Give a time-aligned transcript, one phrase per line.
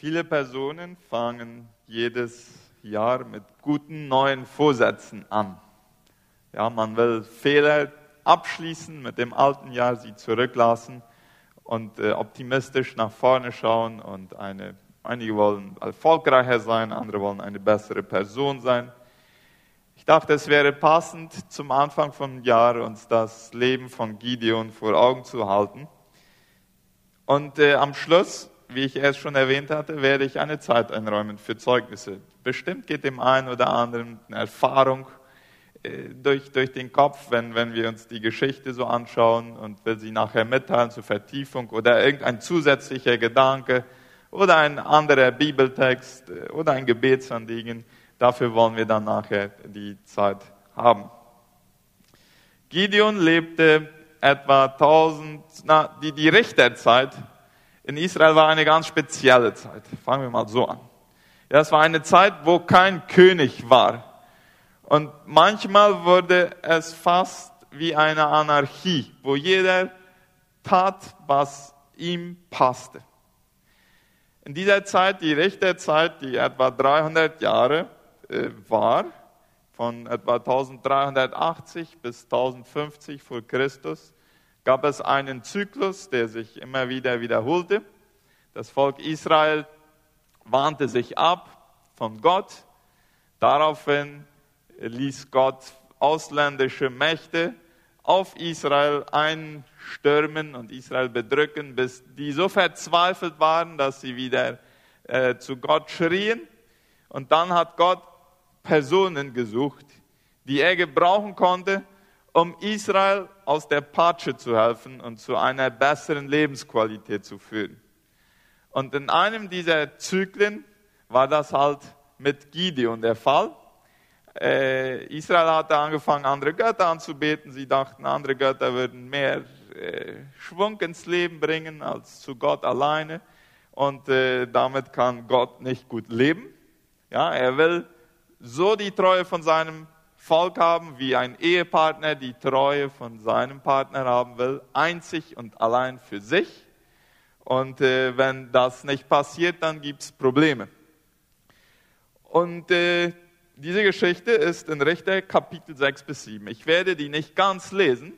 [0.00, 2.54] Viele Personen fangen jedes
[2.84, 5.60] Jahr mit guten neuen Vorsätzen an.
[6.52, 7.90] Ja, man will Fehler
[8.22, 11.02] abschließen, mit dem alten Jahr sie zurücklassen
[11.64, 13.98] und äh, optimistisch nach vorne schauen.
[13.98, 18.92] Und eine, einige wollen erfolgreicher sein, andere wollen eine bessere Person sein.
[19.96, 24.94] Ich dachte, es wäre passend, zum Anfang vom Jahr uns das Leben von Gideon vor
[24.94, 25.88] Augen zu halten.
[27.26, 31.38] Und äh, am Schluss wie ich erst schon erwähnt hatte, werde ich eine Zeit einräumen
[31.38, 32.18] für Zeugnisse.
[32.44, 35.06] Bestimmt geht dem einen oder anderen eine Erfahrung
[35.82, 39.98] äh, durch, durch den Kopf, wenn, wenn wir uns die Geschichte so anschauen und will
[39.98, 43.84] sie nachher mitteilen zur Vertiefung oder irgendein zusätzlicher Gedanke
[44.30, 47.84] oder ein anderer Bibeltext äh, oder ein Gebetsanliegen.
[48.18, 50.38] Dafür wollen wir dann nachher die Zeit
[50.76, 51.10] haben.
[52.68, 53.88] Gideon lebte
[54.20, 57.16] etwa 1000, na, die, die Richterzeit
[57.88, 59.82] in Israel war eine ganz spezielle Zeit.
[60.04, 60.78] Fangen wir mal so an.
[61.50, 64.20] Ja, es war eine Zeit, wo kein König war.
[64.82, 69.90] Und manchmal wurde es fast wie eine Anarchie, wo jeder
[70.62, 73.00] tat, was ihm passte.
[74.44, 77.88] In dieser Zeit, die Richterzeit, die etwa 300 Jahre
[78.28, 79.06] äh, war,
[79.72, 84.12] von etwa 1380 bis 1050 vor Christus,
[84.68, 87.80] gab es einen Zyklus, der sich immer wieder wiederholte.
[88.52, 89.66] Das Volk Israel
[90.44, 92.52] wandte sich ab von Gott.
[93.40, 94.26] Daraufhin
[94.78, 95.64] ließ Gott
[95.98, 97.54] ausländische Mächte
[98.02, 104.58] auf Israel einstürmen und Israel bedrücken, bis die so verzweifelt waren, dass sie wieder
[105.04, 106.46] äh, zu Gott schrien.
[107.08, 108.02] Und dann hat Gott
[108.62, 109.86] Personen gesucht,
[110.44, 111.84] die er gebrauchen konnte,
[112.32, 117.80] um Israel aus der Patsche zu helfen und zu einer besseren Lebensqualität zu führen.
[118.70, 120.64] Und in einem dieser Zyklen
[121.08, 121.80] war das halt
[122.18, 123.52] mit Gideon der Fall.
[124.40, 127.50] Äh, Israel hatte angefangen, andere Götter anzubeten.
[127.50, 129.44] Sie dachten, andere Götter würden mehr
[129.74, 133.20] äh, Schwung ins Leben bringen als zu Gott alleine.
[133.72, 136.46] Und äh, damit kann Gott nicht gut leben.
[137.10, 137.86] Ja, er will
[138.38, 139.86] so die Treue von seinem
[140.20, 145.98] Volk haben, wie ein Ehepartner die Treue von seinem Partner haben will, einzig und allein
[146.00, 146.66] für sich.
[147.44, 150.68] Und äh, wenn das nicht passiert, dann gibt es Probleme.
[152.24, 153.12] Und äh,
[153.56, 156.46] diese Geschichte ist in Richter Kapitel 6 bis 7.
[156.48, 158.12] Ich werde die nicht ganz lesen.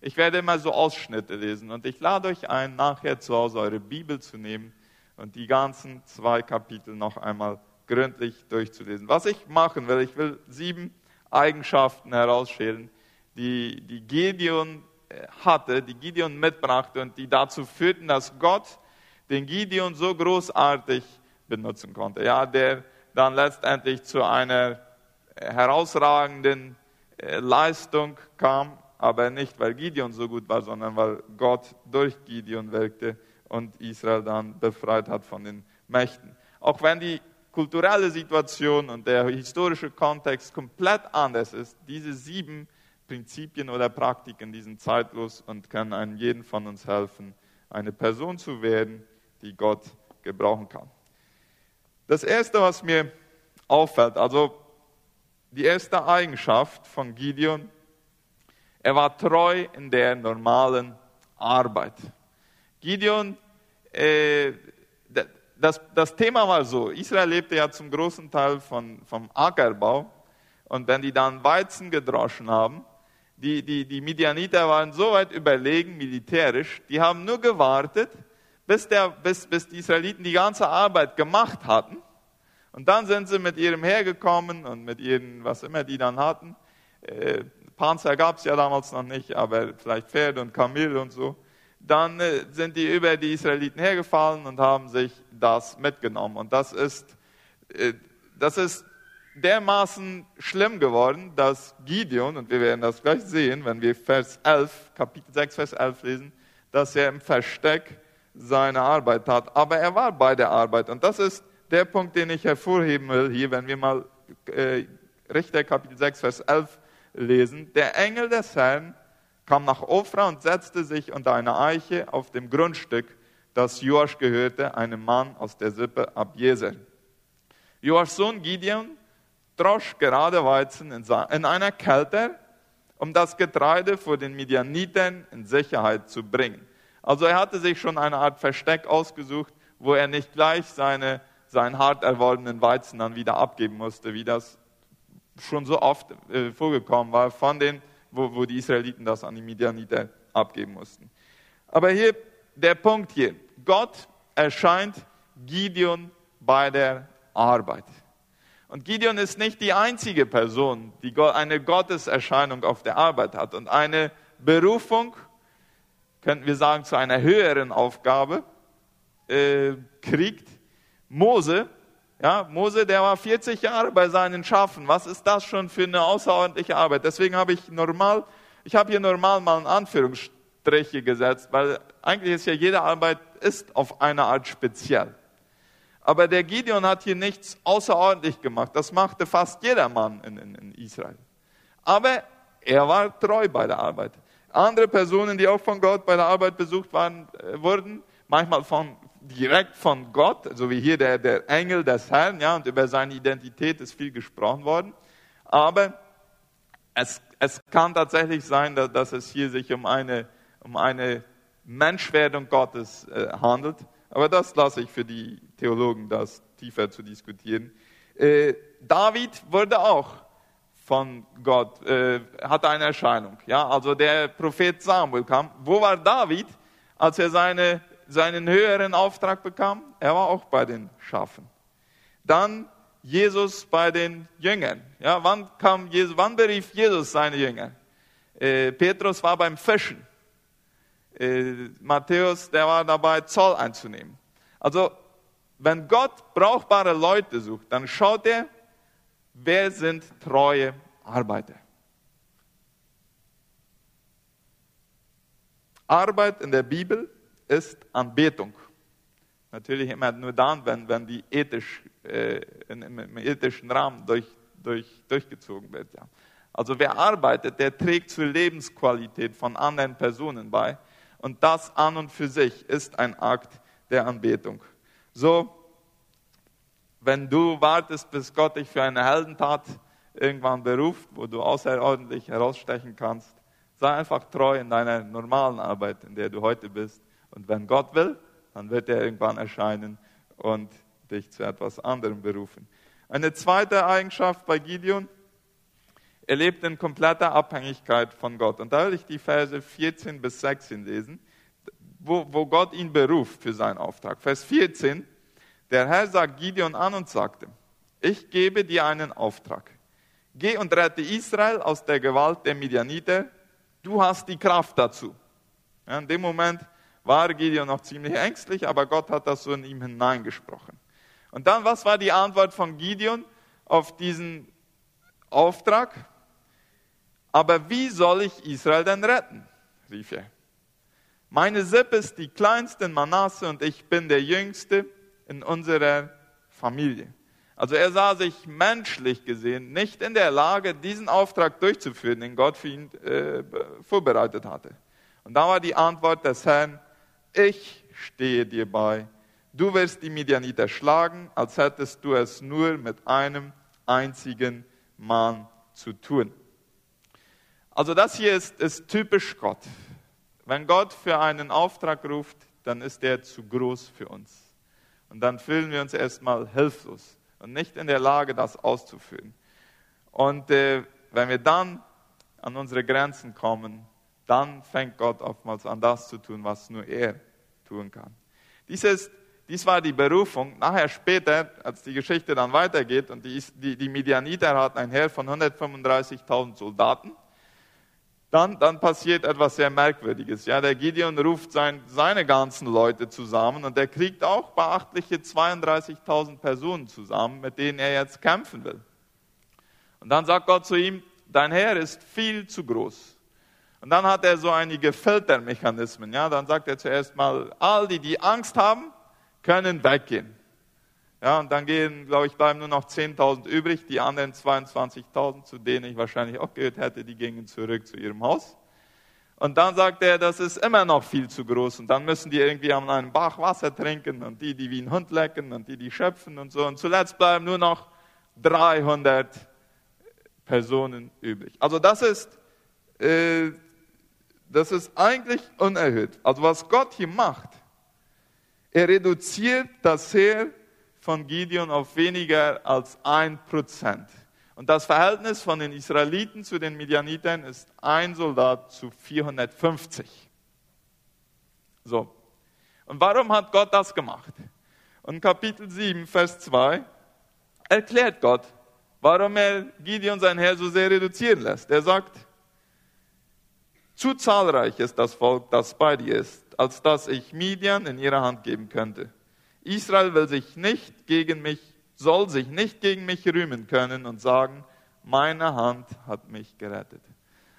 [0.00, 1.70] Ich werde immer so Ausschnitte lesen.
[1.70, 4.72] Und ich lade euch ein, nachher zu Hause eure Bibel zu nehmen
[5.16, 9.08] und die ganzen zwei Kapitel noch einmal gründlich durchzulesen.
[9.08, 10.94] Was ich machen will, ich will sieben
[11.30, 12.90] Eigenschaften herausschälen,
[13.36, 18.78] die, die Gideon äh, hatte, die Gideon mitbrachte und die dazu führten, dass Gott
[19.28, 21.04] den Gideon so großartig
[21.48, 22.24] benutzen konnte.
[22.24, 24.80] Ja, der dann letztendlich zu einer
[25.36, 26.76] herausragenden
[27.16, 32.70] äh, Leistung kam, aber nicht, weil Gideon so gut war, sondern weil Gott durch Gideon
[32.70, 33.16] wirkte
[33.48, 36.36] und Israel dann befreit hat von den Mächten.
[36.60, 37.20] Auch wenn die
[37.52, 42.68] kulturelle Situation und der historische Kontext komplett anders ist, diese sieben
[43.06, 47.34] Prinzipien oder Praktiken, die sind zeitlos und können einem jeden von uns helfen,
[47.68, 49.04] eine Person zu werden,
[49.42, 49.82] die Gott
[50.22, 50.88] gebrauchen kann.
[52.06, 53.10] Das Erste, was mir
[53.66, 54.56] auffällt, also
[55.50, 57.68] die erste Eigenschaft von Gideon,
[58.82, 60.94] er war treu in der normalen
[61.36, 61.94] Arbeit.
[62.80, 63.36] Gideon
[63.92, 64.52] äh,
[65.60, 70.10] das, das Thema war so, Israel lebte ja zum großen Teil von, vom Ackerbau
[70.64, 72.84] und wenn die dann Weizen gedroschen haben,
[73.36, 78.10] die, die, die Midianiter waren so weit überlegen militärisch, die haben nur gewartet,
[78.66, 81.98] bis, der, bis, bis die Israeliten die ganze Arbeit gemacht hatten.
[82.72, 86.54] Und dann sind sie mit ihrem hergekommen und mit ihren, was immer die dann hatten.
[87.00, 87.44] Äh,
[87.76, 91.34] Panzer gab es ja damals noch nicht, aber vielleicht Pferde und Kamele und so
[91.80, 96.36] dann äh, sind die über die Israeliten hergefallen und haben sich das mitgenommen.
[96.36, 97.16] Und das ist,
[97.74, 97.94] äh,
[98.38, 98.84] das ist
[99.34, 104.92] dermaßen schlimm geworden, dass Gideon, und wir werden das gleich sehen, wenn wir Vers 11,
[104.94, 106.32] Kapitel 6, Vers 11 lesen,
[106.72, 107.98] dass er im Versteck
[108.34, 109.54] seine Arbeit tat.
[109.56, 110.88] Aber er war bei der Arbeit.
[110.88, 114.04] Und das ist der Punkt, den ich hervorheben will hier, wenn wir mal
[114.46, 114.84] äh,
[115.32, 116.78] Richter Kapitel 6, Vers 11
[117.14, 117.72] lesen.
[117.74, 118.94] Der Engel des Herrn
[119.50, 123.16] kam nach Ofra und setzte sich unter eine Eiche auf dem Grundstück,
[123.52, 126.74] das Joasch gehörte, einem Mann aus der Sippe Abjeser.
[127.80, 128.90] Joaschs Sohn Gideon
[129.56, 132.38] drosch gerade Weizen in einer Kälte,
[132.96, 136.64] um das Getreide vor den Midianitern in Sicherheit zu bringen.
[137.02, 141.76] Also er hatte sich schon eine Art Versteck ausgesucht, wo er nicht gleich seine, seinen
[141.76, 144.58] hart erworbenen Weizen dann wieder abgeben musste, wie das
[145.40, 149.42] schon so oft äh, vorgekommen war, von den, wo, wo die Israeliten das an die
[149.42, 151.10] Midianiter abgeben mussten.
[151.68, 152.14] Aber hier
[152.54, 153.34] der Punkt hier.
[153.64, 154.94] Gott erscheint
[155.46, 156.10] Gideon
[156.40, 157.84] bei der Arbeit.
[158.68, 163.68] Und Gideon ist nicht die einzige Person, die eine Gotteserscheinung auf der Arbeit hat und
[163.68, 165.16] eine Berufung,
[166.22, 168.44] könnten wir sagen, zu einer höheren Aufgabe
[169.28, 169.72] äh,
[170.02, 170.48] kriegt.
[171.08, 171.68] Mose,
[172.22, 174.86] ja, Mose, der war 40 Jahre bei seinen Schafen.
[174.86, 177.04] Was ist das schon für eine außerordentliche Arbeit?
[177.04, 178.24] Deswegen habe ich normal,
[178.64, 183.74] ich habe hier normal mal in Anführungsstriche gesetzt, weil eigentlich ist ja jede Arbeit ist
[183.74, 185.14] auf eine Art speziell.
[186.02, 188.72] Aber der Gideon hat hier nichts außerordentlich gemacht.
[188.74, 191.16] Das machte fast jeder Mann in, in, in Israel.
[191.84, 192.22] Aber
[192.60, 194.12] er war treu bei der Arbeit.
[194.52, 198.96] Andere Personen, die auch von Gott bei der Arbeit besucht waren, äh, wurden, manchmal von,
[199.20, 203.14] direkt von Gott, so wie hier der, der Engel des Herrn, ja, und über seine
[203.14, 204.94] Identität ist viel gesprochen worden.
[205.44, 205.94] Aber
[206.94, 210.28] es, es kann tatsächlich sein, dass, dass es hier sich um eine,
[210.60, 211.24] um eine
[211.64, 213.76] Menschwerdung Gottes äh, handelt.
[214.10, 217.72] Aber das lasse ich für die Theologen, das tiefer zu diskutieren.
[218.16, 220.14] Äh, David wurde auch
[220.84, 223.38] von Gott, äh, hatte eine Erscheinung.
[223.46, 225.50] Ja, also der Prophet Samuel kam.
[225.60, 226.46] Wo war David,
[226.98, 227.80] als er seine,
[228.10, 229.82] seinen höheren Auftrag bekam?
[230.00, 231.48] Er war auch bei den Schafen.
[232.24, 232.68] Dann
[233.02, 234.82] Jesus bei den Jüngern.
[234.98, 237.72] Ja, wann kam Jesus, wann berief Jesus seine Jünger?
[238.34, 240.06] Äh, Petrus war beim Fischen.
[241.18, 244.18] Äh, Matthäus, der war dabei, Zoll einzunehmen.
[244.58, 244.90] Also,
[245.58, 248.46] wenn Gott brauchbare Leute sucht, dann schaut er,
[249.34, 250.74] wer sind treue
[251.04, 251.54] Arbeiter.
[255.86, 257.10] Arbeit in der Bibel
[257.50, 258.52] ist Anbetung.
[259.50, 264.26] Natürlich immer nur dann, wenn, wenn die ethisch, äh, im ethischen Rahmen durch,
[264.62, 265.92] durch, durchgezogen wird.
[265.94, 266.06] Ja.
[266.52, 270.78] Also wer arbeitet, der trägt zur Lebensqualität von anderen Personen bei.
[271.18, 273.60] Und das an und für sich ist ein Akt
[273.90, 274.62] der Anbetung.
[275.12, 275.52] So,
[277.00, 279.64] wenn du wartest, bis Gott dich für eine Heldentat
[280.14, 283.34] irgendwann beruft, wo du außerordentlich herausstechen kannst,
[283.76, 287.02] sei einfach treu in deiner normalen Arbeit, in der du heute bist.
[287.30, 288.18] Und wenn Gott will,
[288.54, 289.98] dann wird er irgendwann erscheinen
[290.36, 290.70] und
[291.10, 292.66] dich zu etwas anderem berufen.
[293.08, 295.08] Eine zweite Eigenschaft bei Gideon,
[296.26, 298.60] er lebt in kompletter Abhängigkeit von Gott.
[298.60, 301.18] Und da will ich die Verse 14 bis 16 lesen,
[301.98, 304.20] wo, wo Gott ihn beruft für seinen Auftrag.
[304.20, 305.06] Vers 14,
[305.70, 307.48] der Herr sagt Gideon an und sagte,
[308.00, 309.70] ich gebe dir einen Auftrag.
[310.34, 313.26] Geh und rette Israel aus der Gewalt der Midianiter.
[313.82, 315.14] Du hast die Kraft dazu.
[315.86, 316.60] Ja, in dem Moment
[317.04, 320.78] war Gideon noch ziemlich ängstlich, aber Gott hat das so in ihm hineingesprochen.
[321.30, 323.24] Und dann, was war die Antwort von Gideon
[323.64, 324.50] auf diesen
[325.30, 325.94] Auftrag?
[327.32, 329.46] Aber wie soll ich Israel denn retten?
[329.90, 330.26] rief er.
[331.28, 334.84] Meine Sippe ist die kleinste in Manasse und ich bin der Jüngste
[335.28, 336.10] in unserer
[336.48, 337.12] Familie.
[337.54, 342.56] Also er sah sich menschlich gesehen nicht in der Lage, diesen Auftrag durchzuführen, den Gott
[342.56, 343.44] für ihn äh,
[343.82, 344.74] vorbereitet hatte.
[345.24, 346.80] Und da war die Antwort des Herrn,
[347.32, 349.06] ich stehe dir bei.
[349.52, 353.52] Du wirst die Midianiter schlagen, als hättest du es nur mit einem
[353.86, 354.64] einzigen
[354.96, 356.32] Mann zu tun.
[357.70, 359.58] Also das hier ist, ist typisch Gott.
[360.44, 364.52] Wenn Gott für einen Auftrag ruft, dann ist er zu groß für uns.
[365.08, 369.34] Und dann fühlen wir uns erstmal hilflos und nicht in der Lage, das auszuführen.
[370.12, 371.82] Und äh, wenn wir dann
[372.40, 373.86] an unsere Grenzen kommen,
[374.26, 377.18] dann fängt Gott oftmals an, das zu tun, was nur er
[377.70, 378.12] tun kann.
[378.68, 379.10] Dies, ist,
[379.48, 380.58] dies war die Berufung.
[380.58, 385.08] Nachher später, als die Geschichte dann weitergeht und die, die, die Midianiter hatten ein Heer
[385.08, 387.12] von 135.000 Soldaten,
[388.30, 390.46] dann, dann passiert etwas sehr Merkwürdiges.
[390.46, 396.38] Ja, der Gideon ruft sein, seine ganzen Leute zusammen und er kriegt auch beachtliche 32.000
[396.38, 398.80] Personen zusammen, mit denen er jetzt kämpfen will.
[400.00, 403.16] Und dann sagt Gott zu ihm, dein Heer ist viel zu groß.
[403.80, 406.12] Und dann hat er so einige Filtermechanismen.
[406.12, 408.92] Ja, dann sagt er zuerst mal, all die, die Angst haben,
[409.42, 410.36] können weggehen.
[411.22, 413.86] Ja, und dann gehen, glaube ich, bleiben nur noch 10.000 übrig.
[413.86, 418.22] Die anderen 22.000, zu denen ich wahrscheinlich auch gehört hätte, die gingen zurück zu ihrem
[418.22, 418.56] Haus.
[419.36, 421.80] Und dann sagt er, das ist immer noch viel zu groß.
[421.80, 424.90] Und dann müssen die irgendwie an einem Bach Wasser trinken und die, die wie ein
[424.90, 426.66] Hund lecken und die, die schöpfen und so.
[426.66, 427.88] Und zuletzt bleiben nur noch
[428.42, 429.48] 300
[430.44, 431.54] Personen übrig.
[431.58, 432.38] Also das ist,
[432.98, 433.52] äh,
[434.50, 436.18] das ist eigentlich unerhöht.
[436.22, 437.48] Also was Gott hier macht,
[438.72, 440.48] Er reduziert das Heer
[441.00, 444.06] von Gideon auf weniger als ein Prozent.
[444.54, 450.30] Und das Verhältnis von den Israeliten zu den Midianitern ist ein Soldat zu 450.
[451.84, 452.14] So.
[452.86, 454.32] Und warum hat Gott das gemacht?
[455.02, 456.84] Und Kapitel 7, Vers 2
[457.68, 458.46] erklärt Gott,
[459.00, 461.70] warum er Gideon sein Heer so sehr reduzieren lässt.
[461.70, 462.18] Er sagt,
[464.00, 468.22] zu zahlreich ist das Volk, das bei dir ist, als dass ich Midian in ihre
[468.22, 469.12] Hand geben könnte.
[469.62, 471.60] Israel will sich nicht gegen mich,
[471.96, 474.64] soll sich nicht gegen mich rühmen können und sagen,
[475.04, 477.02] meine Hand hat mich gerettet.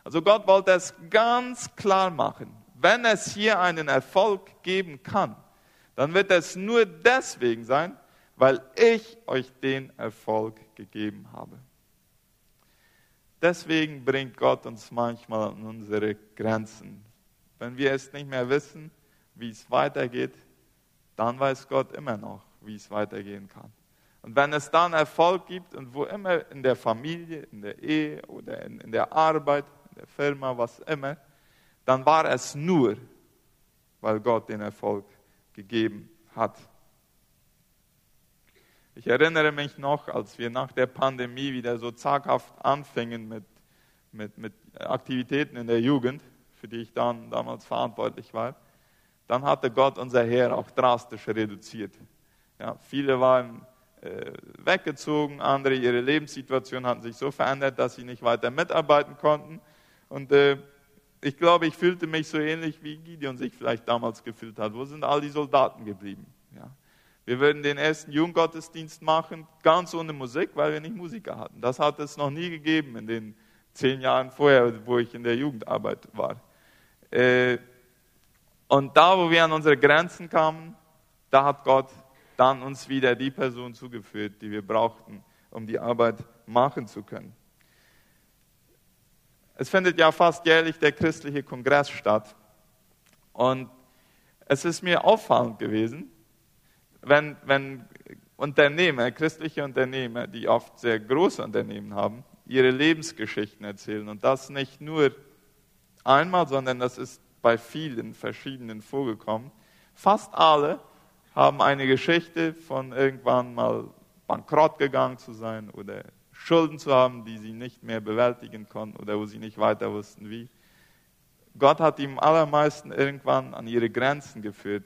[0.04, 2.52] Also Gott wollte es ganz klar machen.
[2.74, 5.36] Wenn es hier einen Erfolg geben kann,
[5.96, 7.96] dann wird es nur deswegen sein,
[8.36, 11.60] weil ich euch den Erfolg gegeben habe.
[13.42, 17.04] Deswegen bringt Gott uns manchmal an unsere Grenzen.
[17.58, 18.92] Wenn wir es nicht mehr wissen,
[19.36, 20.34] wie es weitergeht,
[21.16, 23.72] dann weiß Gott immer noch, wie es weitergehen kann.
[24.22, 28.22] Und wenn es dann Erfolg gibt und wo immer in der Familie, in der Ehe
[28.28, 31.18] oder in, in der Arbeit, in der Firma, was immer,
[31.86, 32.98] dann war es nur,
[34.00, 35.06] weil Gott den Erfolg
[35.54, 36.58] gegeben hat.
[39.02, 43.44] Ich erinnere mich noch, als wir nach der Pandemie wieder so zaghaft anfingen mit,
[44.12, 46.22] mit, mit Aktivitäten in der Jugend,
[46.54, 48.56] für die ich dann damals verantwortlich war,
[49.26, 51.96] dann hatte Gott unser Heer auch drastisch reduziert.
[52.60, 53.66] Ja, viele waren
[54.02, 59.62] äh, weggezogen, andere ihre Lebenssituation hatten sich so verändert, dass sie nicht weiter mitarbeiten konnten.
[60.10, 60.60] Und äh,
[61.22, 64.76] ich glaube, ich fühlte mich so ähnlich, wie Gideon sich vielleicht damals gefühlt hat.
[64.76, 66.28] Wo sind all die Soldaten geblieben?
[66.56, 66.70] Ja.
[67.26, 71.62] Wir würden den ersten Jugendgottesdienst machen, ganz ohne Musik, weil wir nicht Musiker hatten.
[71.62, 73.36] Das hat es noch nie gegeben in den
[73.74, 76.42] zehn Jahren vorher, wo ich in der Jugendarbeit war.
[77.12, 77.58] Äh,
[78.68, 80.76] und da, wo wir an unsere Grenzen kamen,
[81.30, 81.90] da hat Gott
[82.38, 87.36] dann uns wieder die Person zugeführt, die wir brauchten, um die Arbeit machen zu können.
[89.56, 92.36] Es findet ja fast jährlich der christliche Kongress statt.
[93.34, 93.70] Und
[94.46, 96.12] es ist mir auffallend gewesen,
[97.02, 97.86] wenn, wenn
[98.38, 104.08] Unternehmer, christliche Unternehmer, die oft sehr große Unternehmen haben, ihre Lebensgeschichten erzählen.
[104.10, 105.12] Und das nicht nur
[106.04, 109.52] einmal, sondern das ist bei vielen verschiedenen vorgekommen.
[109.94, 110.80] Fast alle
[111.36, 113.86] haben eine Geschichte von irgendwann mal
[114.28, 119.18] bankrott gegangen zu sein oder Schulden zu haben, die sie nicht mehr bewältigen konnten oder
[119.18, 120.50] wo sie nicht weiter wussten wie.
[121.58, 124.86] Gott hat ihm allermeisten irgendwann an ihre Grenzen geführt,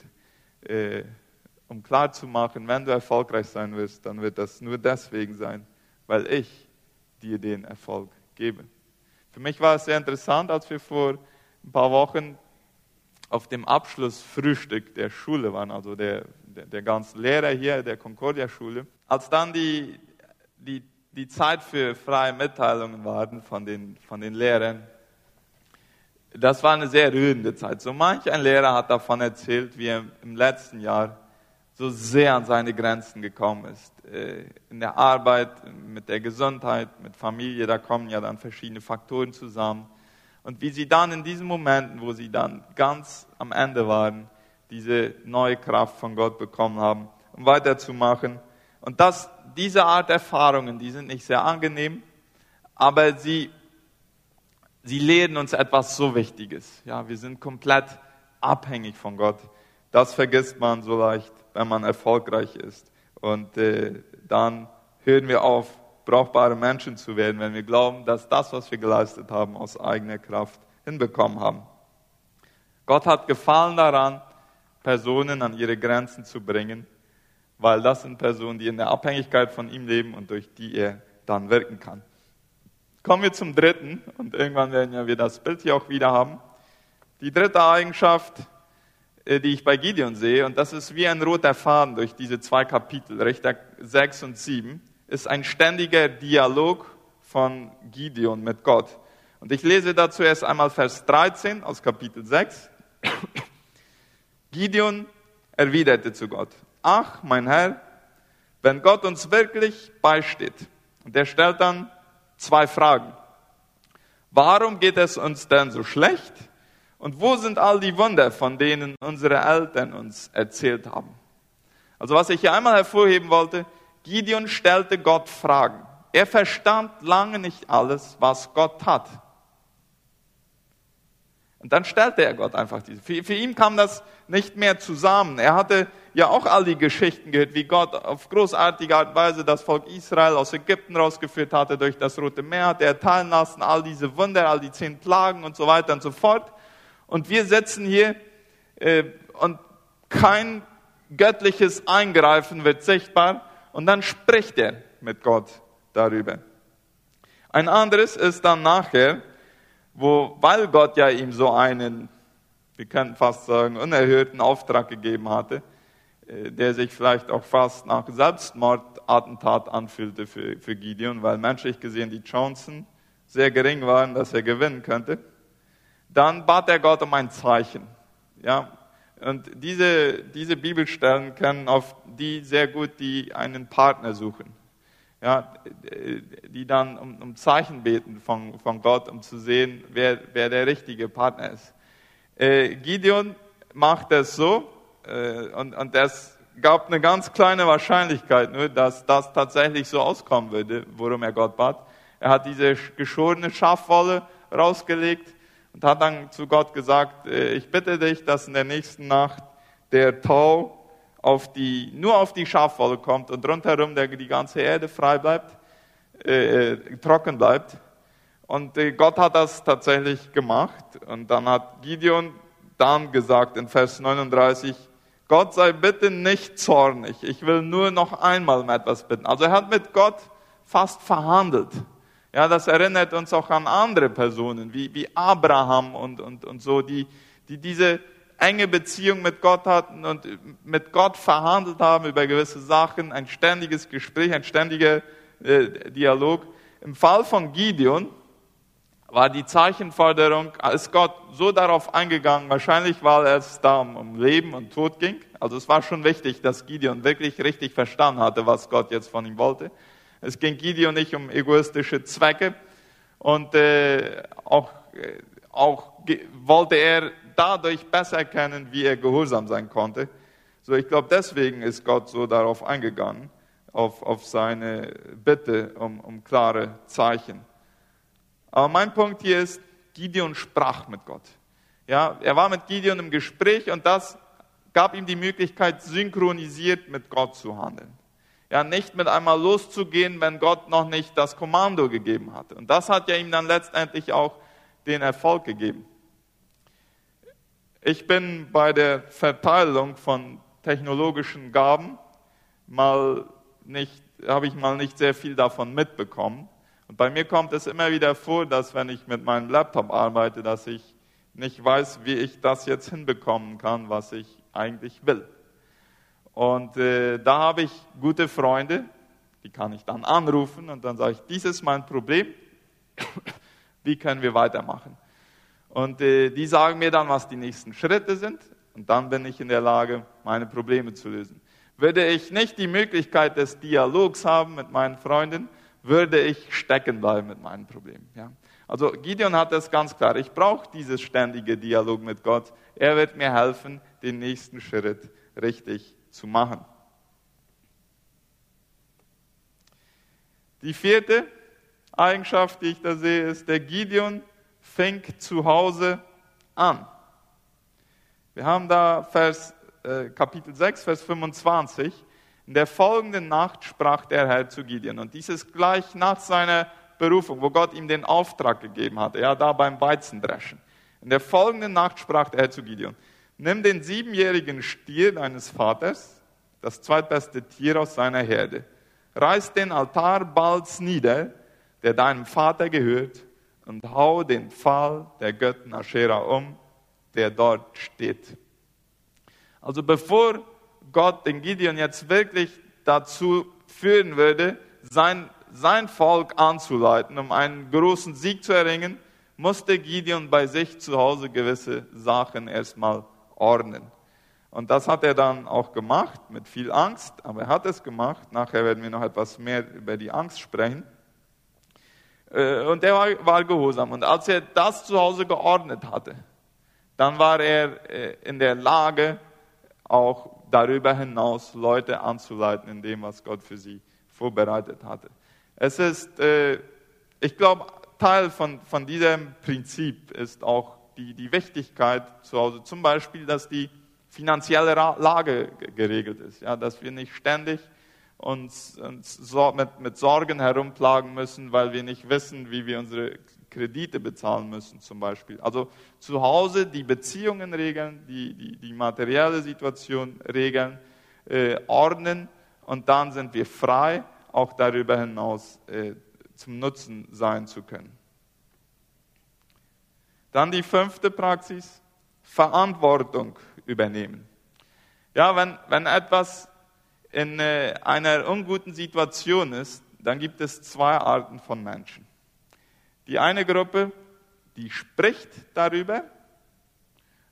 [0.62, 1.03] äh,
[1.67, 5.65] um klarzumachen, wenn du erfolgreich sein wirst, dann wird das nur deswegen sein,
[6.07, 6.67] weil ich
[7.22, 8.65] dir den Erfolg gebe.
[9.31, 11.17] Für mich war es sehr interessant, als wir vor
[11.63, 12.38] ein paar Wochen
[13.29, 18.86] auf dem Abschlussfrühstück der Schule waren, also der, der, der ganzen Lehrer hier der Concordia-Schule,
[19.07, 20.00] als dann die,
[20.57, 24.88] die, die Zeit für freie Mitteilungen waren von den, von den Lehrern,
[26.38, 27.81] das war eine sehr rührende Zeit.
[27.81, 31.17] So manch ein Lehrer hat davon erzählt, wie er im letzten Jahr
[31.75, 33.94] so sehr an seine Grenzen gekommen ist.
[34.05, 35.51] Äh, in der Arbeit,
[35.86, 39.88] mit der Gesundheit, mit Familie, da kommen ja dann verschiedene Faktoren zusammen
[40.44, 44.29] und wie sie dann in diesen Momenten, wo sie dann ganz am Ende waren,
[44.70, 48.39] diese neue Kraft von Gott bekommen haben, um weiterzumachen.
[48.79, 52.03] Und das, diese Art Erfahrungen, die sind nicht sehr angenehm,
[52.75, 53.50] aber sie,
[54.84, 56.82] sie lehren uns etwas so Wichtiges.
[56.86, 57.86] Ja, wir sind komplett
[58.39, 59.39] abhängig von Gott.
[59.95, 62.91] Das vergisst man so leicht, wenn man erfolgreich ist.
[63.21, 64.67] Und äh, dann
[65.05, 65.69] hören wir auf,
[66.03, 70.17] brauchbare Menschen zu werden, wenn wir glauben, dass das, was wir geleistet haben, aus eigener
[70.17, 71.61] Kraft hinbekommen haben.
[72.85, 74.21] Gott hat Gefallen daran,
[74.83, 76.85] Personen an ihre Grenzen zu bringen,
[77.57, 81.01] weil das sind Personen, die in der Abhängigkeit von ihm leben und durch die er
[81.25, 82.01] dann wirken kann.
[83.01, 86.41] Kommen wir zum dritten, und irgendwann werden ja wir das Bild hier auch wieder haben.
[87.21, 88.45] Die dritte Eigenschaft,
[89.25, 92.63] die ich bei Gideon sehe, und das ist wie ein roter Faden durch diese zwei
[92.63, 96.86] Kapitel, Richter 6 und 7, ist ein ständiger Dialog
[97.22, 99.00] von Gideon mit Gott.
[99.39, 102.70] Und ich lese dazu erst einmal Vers 13 aus Kapitel 6.
[104.51, 105.05] Gideon
[105.58, 106.50] erwiderte zu Gott,
[106.82, 107.82] ach mein Herr,
[108.62, 110.53] wenn Gott uns wirklich beisteht,
[111.03, 111.91] und er stellt dann
[112.38, 113.13] zwei Fragen.
[114.32, 116.34] Warum geht es uns denn so schlecht?
[117.05, 121.13] Und wo sind all die Wunder, von denen unsere Eltern uns erzählt haben?
[122.00, 123.67] Also was ich hier einmal hervorheben wollte,
[124.01, 125.85] Gideon stellte Gott Fragen.
[126.13, 129.07] Er verstand lange nicht alles, was Gott hat.
[131.59, 133.03] Und dann stellte er Gott einfach diese.
[133.03, 135.38] Für, für ihn kam das nicht mehr zusammen.
[135.38, 135.85] Er hatte
[136.15, 139.85] ja auch all die Geschichten gehört, wie Gott auf großartige Art und Weise das Volk
[139.89, 144.17] Israel aus Ägypten rausgeführt hatte, durch das Rote Meer hat er teilen lassen, all diese
[144.17, 146.51] Wunder, all die zehn Plagen und so weiter und so fort.
[147.07, 148.15] Und wir sitzen hier
[148.75, 149.59] äh, und
[150.09, 150.63] kein
[151.15, 155.62] göttliches Eingreifen wird sichtbar und dann spricht er mit Gott
[155.93, 156.39] darüber.
[157.50, 159.21] Ein anderes ist dann nachher,
[159.93, 162.09] wo, weil Gott ja ihm so einen,
[162.75, 165.62] wir können fast sagen, unerhörten Auftrag gegeben hatte,
[166.27, 172.09] äh, der sich vielleicht auch fast nach Selbstmordattentat anfühlte für, für Gideon, weil menschlich gesehen
[172.09, 172.85] die Chancen
[173.25, 175.19] sehr gering waren, dass er gewinnen könnte.
[176.15, 177.86] Dann bat er Gott um ein Zeichen.
[178.41, 178.69] Ja,
[179.19, 184.53] und diese, diese Bibelstellen kennen auf die sehr gut, die einen Partner suchen.
[185.22, 185.53] Ja,
[186.50, 190.67] die dann um, um Zeichen beten von, von Gott, um zu sehen, wer, wer der
[190.67, 191.74] richtige Partner ist.
[192.38, 193.36] Äh, Gideon
[193.74, 194.69] macht das so,
[195.05, 200.51] äh, und, und das gab eine ganz kleine Wahrscheinlichkeit, nur, dass das tatsächlich so auskommen
[200.51, 201.79] würde, worum er Gott bat.
[202.22, 204.22] Er hat diese geschorene Schafwolle
[204.53, 205.34] rausgelegt
[205.75, 209.44] und hat dann zu Gott gesagt, äh, ich bitte dich, dass in der nächsten Nacht
[209.91, 210.77] der Tau
[211.22, 215.58] auf die, nur auf die Schafwolle kommt und rundherum der, die ganze Erde frei bleibt,
[216.24, 217.75] äh, trocken bleibt.
[218.48, 220.86] Und äh, Gott hat das tatsächlich gemacht.
[221.08, 222.34] Und dann hat Gideon
[222.77, 224.77] dann gesagt in Vers 39,
[225.27, 229.25] Gott sei bitte nicht zornig, ich will nur noch einmal um etwas bitten.
[229.25, 230.22] Also er hat mit Gott
[230.63, 231.72] fast verhandelt.
[232.35, 236.81] Ja, das erinnert uns auch an andere Personen, wie, wie Abraham und, und, und so,
[236.81, 237.07] die,
[237.47, 238.01] die diese
[238.37, 240.27] enge Beziehung mit Gott hatten und
[240.65, 245.01] mit Gott verhandelt haben über gewisse Sachen, ein ständiges Gespräch, ein ständiger
[245.41, 246.41] äh, Dialog.
[246.81, 248.09] Im Fall von Gideon
[249.07, 254.73] war die Zeichenforderung, ist Gott so darauf eingegangen, wahrscheinlich weil es da um Leben und
[254.73, 255.21] Tod ging.
[255.39, 259.25] Also es war schon wichtig, dass Gideon wirklich richtig verstanden hatte, was Gott jetzt von
[259.25, 259.71] ihm wollte.
[260.25, 262.55] Es ging Gideon nicht um egoistische Zwecke
[263.20, 265.20] und äh, auch, äh,
[265.51, 265.92] auch
[266.33, 270.09] wollte er dadurch besser erkennen, wie er gehorsam sein konnte.
[270.64, 273.29] So, ich glaube, deswegen ist Gott so darauf eingegangen,
[273.72, 277.42] auf, auf seine Bitte um, um klare Zeichen.
[278.50, 279.61] Aber mein Punkt hier ist,
[279.94, 281.29] Gideon sprach mit Gott.
[281.88, 284.18] Ja, er war mit Gideon im Gespräch und das
[284.74, 287.94] gab ihm die Möglichkeit, synchronisiert mit Gott zu handeln
[288.55, 292.55] ja nicht mit einmal loszugehen, wenn Gott noch nicht das Kommando gegeben hatte.
[292.55, 294.37] Und das hat ja ihm dann letztendlich auch
[294.87, 295.85] den Erfolg gegeben.
[297.81, 301.98] Ich bin bei der Verteilung von technologischen Gaben
[302.65, 303.25] mal
[303.65, 306.48] nicht, habe ich mal nicht sehr viel davon mitbekommen.
[306.87, 310.44] Und bei mir kommt es immer wieder vor, dass wenn ich mit meinem Laptop arbeite,
[310.44, 310.96] dass ich
[311.33, 315.27] nicht weiß, wie ich das jetzt hinbekommen kann, was ich eigentlich will.
[316.35, 318.83] Und äh, da habe ich gute Freunde,
[319.43, 322.27] die kann ich dann anrufen und dann sage ich, dies ist mein Problem,
[323.85, 324.98] wie können wir weitermachen?
[325.69, 328.41] Und äh, die sagen mir dann, was die nächsten Schritte sind
[328.74, 331.39] und dann bin ich in der Lage, meine Probleme zu lösen.
[331.77, 335.48] Würde ich nicht die Möglichkeit des Dialogs haben mit meinen Freunden,
[335.83, 338.09] würde ich stecken bleiben mit meinen Problemen.
[338.13, 338.29] Ja?
[338.67, 340.17] Also Gideon hat das ganz klar.
[340.17, 342.51] Ich brauche dieses ständige Dialog mit Gott.
[342.75, 345.09] Er wird mir helfen, den nächsten Schritt
[345.41, 346.63] richtig zu machen.
[350.61, 351.27] Die vierte
[351.91, 354.23] Eigenschaft, die ich da sehe, ist, der Gideon
[354.61, 355.99] fängt zu Hause
[356.55, 356.87] an.
[358.33, 361.93] Wir haben da Vers, äh, Kapitel 6, Vers 25.
[362.47, 364.99] In der folgenden Nacht sprach der Herr zu Gideon.
[364.99, 369.15] Und dies ist gleich nach seiner Berufung, wo Gott ihm den Auftrag gegeben hat.
[369.15, 370.61] Ja, da beim Weizendreschen.
[371.01, 372.95] In der folgenden Nacht sprach der Herr zu Gideon.
[373.37, 376.21] Nimm den siebenjährigen Stier deines Vaters,
[376.61, 378.63] das zweitbeste Tier aus seiner Herde.
[379.13, 381.31] Reiß den Altar bald nieder,
[381.83, 383.24] der deinem Vater gehört,
[383.65, 386.55] und hau den Pfahl der Göttin Aschera um,
[387.15, 388.37] der dort steht.
[389.59, 390.39] Also bevor
[390.91, 392.51] Gott den Gideon jetzt wirklich
[392.83, 399.00] dazu führen würde, sein, sein Volk anzuleiten, um einen großen Sieg zu erringen,
[399.35, 403.03] musste Gideon bei sich zu Hause gewisse Sachen erstmal
[403.35, 403.91] ordnen.
[404.51, 408.31] Und das hat er dann auch gemacht, mit viel Angst, aber er hat es gemacht.
[408.31, 410.83] Nachher werden wir noch etwas mehr über die Angst sprechen.
[412.31, 413.91] Äh, und er war, war gehorsam.
[413.91, 416.15] Und als er das zu Hause geordnet hatte,
[416.98, 419.19] dann war er äh, in der Lage,
[419.83, 425.09] auch darüber hinaus Leute anzuleiten in dem, was Gott für sie vorbereitet hatte.
[425.55, 426.59] Es ist, äh,
[427.19, 427.67] ich glaube,
[428.00, 432.64] Teil von, von diesem Prinzip ist auch die, die Wichtigkeit zu Hause.
[432.64, 433.70] Zum Beispiel, dass die
[434.10, 437.60] finanzielle Lage geregelt ist, ja, dass wir nicht ständig
[438.18, 439.20] uns, uns
[439.55, 444.79] mit, mit Sorgen herumplagen müssen, weil wir nicht wissen, wie wir unsere Kredite bezahlen müssen
[444.79, 445.40] zum Beispiel.
[445.42, 450.77] Also zu Hause die Beziehungen regeln, die, die, die materielle Situation regeln,
[451.25, 452.27] äh, ordnen
[452.66, 455.94] und dann sind wir frei, auch darüber hinaus äh,
[456.36, 457.92] zum Nutzen sein zu können.
[460.35, 461.81] Dann die fünfte Praxis,
[462.21, 464.27] Verantwortung übernehmen.
[465.13, 466.50] Ja, wenn, wenn etwas
[467.09, 472.05] in äh, einer unguten Situation ist, dann gibt es zwei Arten von Menschen.
[473.07, 473.93] Die eine Gruppe,
[474.57, 476.03] die spricht darüber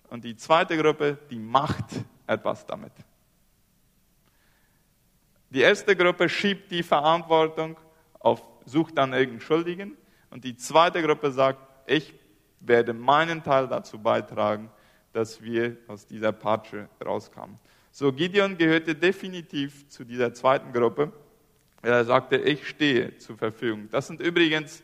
[0.09, 2.93] und die zweite Gruppe, die macht etwas damit.
[5.49, 7.77] Die erste Gruppe schiebt die Verantwortung
[8.19, 9.97] auf, sucht dann irgendeinen Schuldigen
[10.29, 12.22] und die zweite Gruppe sagt, ich
[12.65, 14.69] werde meinen Teil dazu beitragen,
[15.11, 17.59] dass wir aus dieser Patsche rauskamen.
[17.91, 21.11] So, Gideon gehörte definitiv zu dieser zweiten Gruppe.
[21.81, 23.89] Er sagte, ich stehe zur Verfügung.
[23.91, 24.81] Das sind übrigens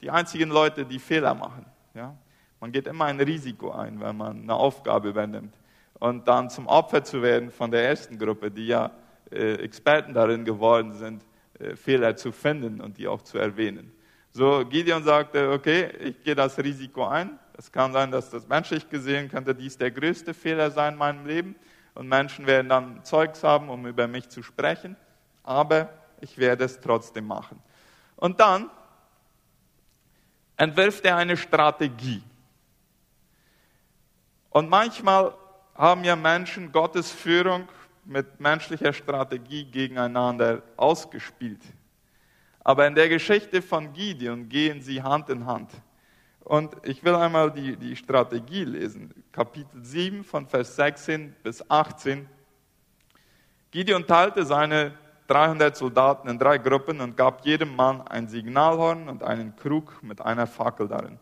[0.00, 1.64] die einzigen Leute, die Fehler machen.
[1.94, 2.16] Ja?
[2.60, 5.54] Man geht immer ein Risiko ein, wenn man eine Aufgabe übernimmt.
[5.98, 8.90] Und dann zum Opfer zu werden von der ersten Gruppe, die ja
[9.30, 11.24] äh, Experten darin geworden sind,
[11.58, 13.92] äh, Fehler zu finden und die auch zu erwähnen.
[14.32, 17.38] So, Gideon sagte, okay, ich gehe das Risiko ein.
[17.58, 21.26] Es kann sein, dass das menschlich gesehen könnte dies der größte Fehler sein in meinem
[21.26, 21.56] Leben.
[21.94, 24.96] Und Menschen werden dann Zeugs haben, um über mich zu sprechen.
[25.42, 25.90] Aber
[26.20, 27.60] ich werde es trotzdem machen.
[28.16, 28.70] Und dann
[30.56, 32.22] entwirft er eine Strategie.
[34.50, 35.34] Und manchmal
[35.74, 37.68] haben ja Menschen Gottes Führung
[38.04, 41.62] mit menschlicher Strategie gegeneinander ausgespielt.
[42.70, 45.72] Aber in der Geschichte von Gideon gehen sie Hand in Hand.
[46.44, 49.12] Und ich will einmal die, die Strategie lesen.
[49.32, 52.28] Kapitel 7 von Vers 16 bis 18.
[53.72, 54.92] Gideon teilte seine
[55.26, 60.20] 300 Soldaten in drei Gruppen und gab jedem Mann ein Signalhorn und einen Krug mit
[60.20, 61.18] einer Fackel darin.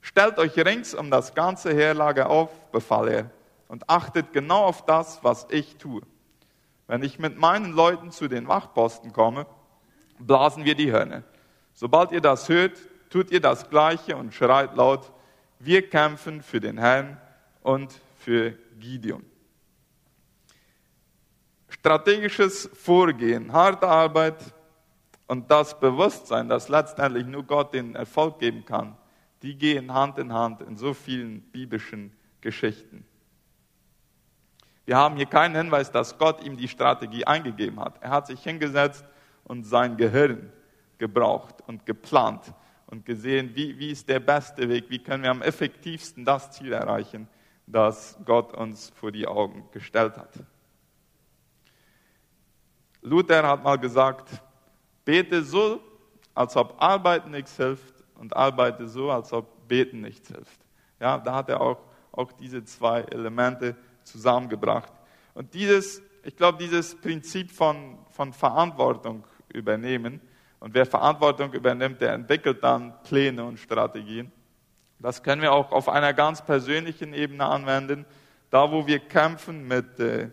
[0.00, 3.30] Stellt euch rings um das ganze Heerlager auf, befahl er,
[3.66, 6.02] und achtet genau auf das, was ich tue.
[6.86, 9.46] Wenn ich mit meinen Leuten zu den Wachposten komme,
[10.18, 11.22] blasen wir die Hörner.
[11.74, 12.78] Sobald ihr das hört,
[13.10, 15.12] tut ihr das Gleiche und schreit laut,
[15.58, 17.20] wir kämpfen für den Herrn
[17.62, 19.24] und für Gideon
[21.86, 24.34] strategisches Vorgehen, harte Arbeit
[25.28, 28.96] und das Bewusstsein, dass letztendlich nur Gott den Erfolg geben kann,
[29.42, 33.04] die gehen Hand in Hand in so vielen biblischen Geschichten.
[34.84, 38.02] Wir haben hier keinen Hinweis, dass Gott ihm die Strategie eingegeben hat.
[38.02, 39.04] Er hat sich hingesetzt
[39.46, 40.52] und sein Gehirn
[40.98, 42.52] gebraucht und geplant
[42.86, 46.72] und gesehen, wie, wie ist der beste Weg, wie können wir am effektivsten das Ziel
[46.72, 47.28] erreichen,
[47.66, 50.34] das Gott uns vor die Augen gestellt hat.
[53.02, 54.30] Luther hat mal gesagt,
[55.04, 55.80] bete so,
[56.34, 60.60] als ob Arbeiten nichts hilft und arbeite so, als ob Beten nichts hilft.
[61.00, 61.78] Ja, da hat er auch,
[62.12, 64.92] auch diese zwei Elemente zusammengebracht.
[65.34, 69.24] Und dieses, ich glaube, dieses Prinzip von, von Verantwortung
[69.56, 70.20] übernehmen,
[70.58, 74.32] und wer Verantwortung übernimmt, der entwickelt dann Pläne und Strategien.
[74.98, 78.06] Das können wir auch auf einer ganz persönlichen Ebene anwenden,
[78.50, 80.30] da wo wir kämpfen mit, äh,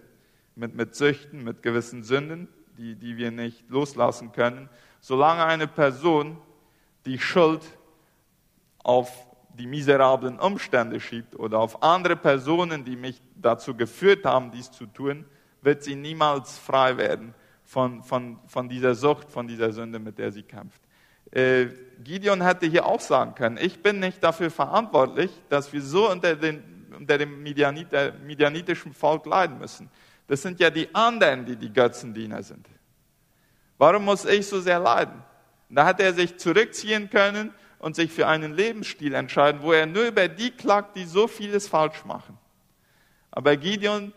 [0.55, 4.69] mit, mit Süchten, mit gewissen Sünden, die, die wir nicht loslassen können.
[5.01, 6.37] Solange eine Person
[7.05, 7.61] die Schuld
[8.79, 14.71] auf die miserablen Umstände schiebt oder auf andere Personen, die mich dazu geführt haben, dies
[14.71, 15.25] zu tun,
[15.61, 20.31] wird sie niemals frei werden von, von, von dieser Sucht, von dieser Sünde, mit der
[20.31, 20.81] sie kämpft.
[21.31, 21.67] Äh,
[22.03, 26.35] Gideon hätte hier auch sagen können, ich bin nicht dafür verantwortlich, dass wir so unter,
[26.35, 26.63] den,
[26.97, 29.89] unter dem Midianitischen Volk leiden müssen.
[30.27, 32.67] Das sind ja die anderen, die die Götzendiener sind.
[33.77, 35.23] Warum muss ich so sehr leiden?
[35.69, 40.05] Da hat er sich zurückziehen können und sich für einen Lebensstil entscheiden, wo er nur
[40.07, 42.37] über die klagt, die so vieles falsch machen.
[43.31, 44.13] Aber Gideon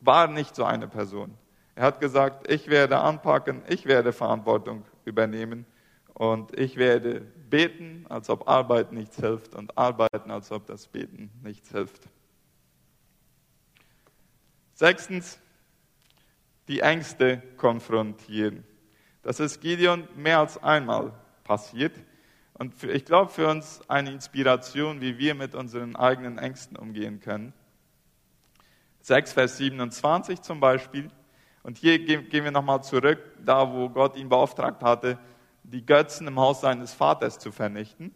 [0.00, 1.34] war nicht so eine Person.
[1.80, 5.64] Er hat gesagt, ich werde anpacken, ich werde Verantwortung übernehmen
[6.12, 11.30] und ich werde beten, als ob Arbeit nichts hilft und arbeiten, als ob das Beten
[11.42, 12.02] nichts hilft.
[14.74, 15.40] Sechstens,
[16.68, 18.62] die Ängste konfrontieren.
[19.22, 21.14] Das ist Gideon mehr als einmal
[21.44, 21.94] passiert.
[22.52, 27.54] Und ich glaube, für uns eine Inspiration, wie wir mit unseren eigenen Ängsten umgehen können.
[29.00, 31.10] 6, Vers 27 zum Beispiel.
[31.62, 35.18] Und hier gehen wir nochmal zurück, da wo Gott ihn beauftragt hatte,
[35.62, 38.14] die Götzen im Haus seines Vaters zu vernichten.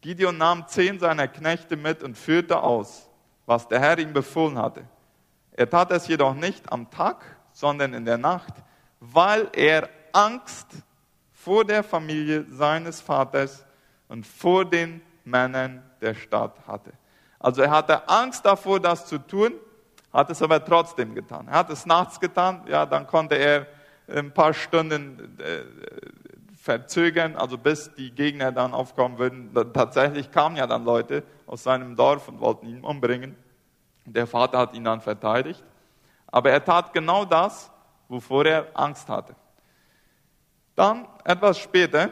[0.00, 3.08] Gideon nahm zehn seiner Knechte mit und führte aus,
[3.46, 4.84] was der Herr ihm befohlen hatte.
[5.52, 8.54] Er tat es jedoch nicht am Tag, sondern in der Nacht,
[8.98, 10.68] weil er Angst
[11.32, 13.64] vor der Familie seines Vaters
[14.08, 16.92] und vor den Männern der Stadt hatte.
[17.38, 19.52] Also er hatte Angst davor, das zu tun,
[20.12, 21.48] hat es aber trotzdem getan.
[21.48, 23.66] Er hat es nachts getan, ja, dann konnte er
[24.08, 25.62] ein paar Stunden äh,
[26.56, 29.50] verzögern, also bis die Gegner dann aufkommen würden.
[29.72, 33.36] Tatsächlich kamen ja dann Leute aus seinem Dorf und wollten ihn umbringen.
[34.04, 35.62] Der Vater hat ihn dann verteidigt.
[36.26, 37.70] Aber er tat genau das,
[38.08, 39.34] wovor er Angst hatte.
[40.74, 42.10] Dann, etwas später,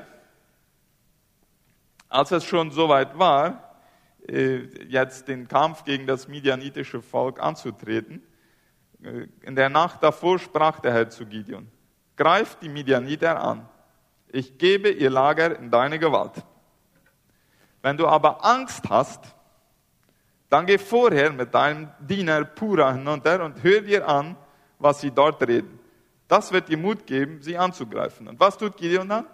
[2.08, 3.67] als es schon soweit war,
[4.88, 8.22] jetzt den Kampf gegen das midianitische Volk anzutreten,
[9.02, 11.68] äh, in der Nacht davor sprach der Herr zu Gideon,
[12.16, 13.68] greif die Midianiter an
[14.30, 16.32] ich gebe ihr Lager in deine Gewalt.
[17.82, 19.24] Wenn du aber Angst hast,
[20.50, 24.36] dann geh vorher mit deinem Diener Pura hinunter und hör dir an,
[24.78, 25.78] was sie dort reden.
[26.26, 28.28] Das wird dir Mut geben, sie anzugreifen.
[28.28, 29.26] Und was tut Gideon dann?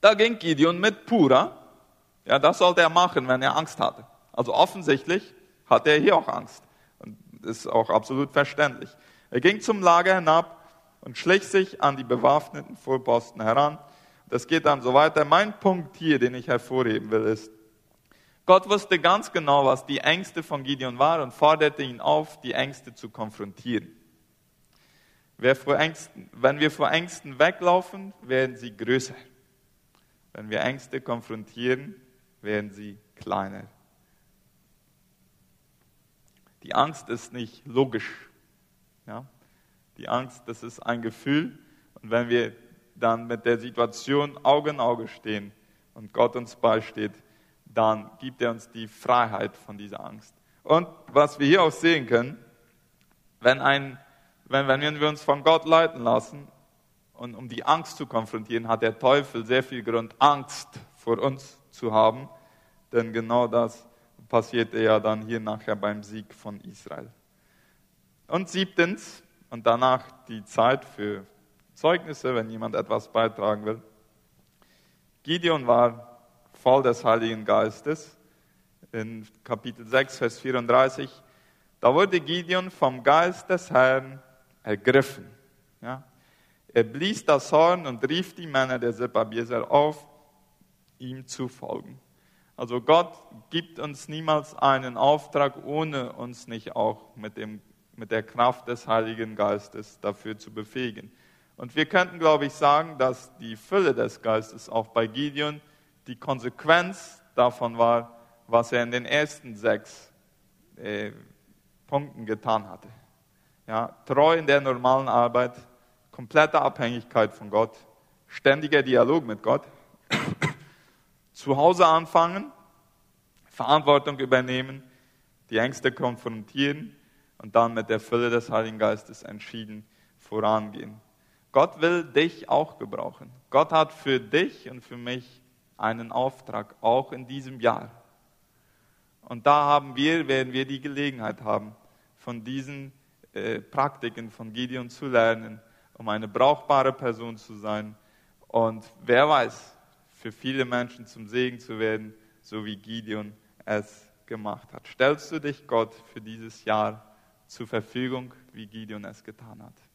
[0.00, 1.56] Da ging Gideon mit Pura.
[2.24, 4.06] Ja, das sollte er machen, wenn er Angst hatte.
[4.32, 5.34] Also offensichtlich
[5.66, 6.62] hatte er hier auch Angst.
[6.98, 8.90] Und ist auch absolut verständlich.
[9.30, 10.56] Er ging zum Lager hinab
[11.00, 13.78] und schlich sich an die bewaffneten Vorposten heran.
[14.28, 15.24] Das geht dann so weiter.
[15.24, 17.50] Mein Punkt hier, den ich hervorheben will, ist,
[18.48, 22.54] Gott wusste ganz genau, was die Ängste von Gideon waren und forderte ihn auf, die
[22.54, 23.94] Ängste zu konfrontieren.
[25.78, 29.14] Ängsten, wenn wir vor Ängsten weglaufen, werden sie größer.
[30.38, 31.96] Wenn wir Ängste konfrontieren,
[32.42, 33.64] werden sie kleiner.
[36.62, 38.08] Die Angst ist nicht logisch.
[39.08, 39.26] Ja?
[39.96, 41.58] Die Angst, das ist ein Gefühl.
[42.00, 42.54] Und wenn wir
[42.94, 45.50] dann mit der Situation Auge in Auge stehen
[45.94, 47.20] und Gott uns beisteht,
[47.64, 50.36] dann gibt er uns die Freiheit von dieser Angst.
[50.62, 52.38] Und was wir hier auch sehen können,
[53.40, 53.98] wenn, ein,
[54.44, 56.46] wenn, wenn wir uns von Gott leiten lassen
[57.18, 61.58] und um die Angst zu konfrontieren, hat der Teufel sehr viel Grund, Angst vor uns
[61.70, 62.28] zu haben.
[62.92, 63.86] Denn genau das
[64.28, 67.10] passierte ja dann hier nachher beim Sieg von Israel.
[68.28, 71.26] Und siebtens, und danach die Zeit für
[71.74, 73.82] Zeugnisse, wenn jemand etwas beitragen will.
[75.24, 76.20] Gideon war
[76.52, 78.16] voll des Heiligen Geistes.
[78.92, 81.10] In Kapitel 6, Vers 34,
[81.80, 84.22] da wurde Gideon vom Geist des Herrn
[84.62, 85.28] ergriffen.
[85.80, 86.04] Ja?
[86.74, 90.06] Er blies das Horn und rief die Männer der Sepabieser auf,
[90.98, 92.00] ihm zu folgen.
[92.56, 93.16] Also Gott
[93.50, 97.60] gibt uns niemals einen Auftrag, ohne uns nicht auch mit dem
[97.98, 101.10] mit der Kraft des Heiligen Geistes dafür zu befähigen.
[101.56, 105.60] Und wir könnten, glaube ich, sagen, dass die Fülle des Geistes auch bei Gideon
[106.06, 110.12] die Konsequenz davon war, was er in den ersten sechs
[110.76, 111.10] äh,
[111.86, 112.88] Punkten getan hatte.
[113.66, 115.54] Ja, treu in der normalen Arbeit,
[116.18, 117.78] komplette Abhängigkeit von Gott,
[118.26, 119.62] ständiger Dialog mit Gott,
[121.32, 122.50] zu Hause anfangen,
[123.44, 124.82] Verantwortung übernehmen,
[125.48, 126.96] die Ängste konfrontieren
[127.40, 129.86] und dann mit der Fülle des Heiligen Geistes entschieden
[130.18, 131.00] vorangehen.
[131.52, 133.30] Gott will dich auch gebrauchen.
[133.48, 135.40] Gott hat für dich und für mich
[135.76, 137.92] einen Auftrag, auch in diesem Jahr.
[139.22, 141.76] Und da haben wir, werden wir die Gelegenheit haben,
[142.16, 142.92] von diesen
[143.34, 145.60] äh, Praktiken von Gideon zu lernen,
[145.98, 147.94] um eine brauchbare Person zu sein.
[148.46, 149.76] Und wer weiß,
[150.14, 153.32] für viele Menschen zum Segen zu werden, so wie Gideon
[153.64, 154.86] es gemacht hat.
[154.86, 157.14] Stellst du dich Gott für dieses Jahr
[157.46, 159.87] zur Verfügung, wie Gideon es getan hat.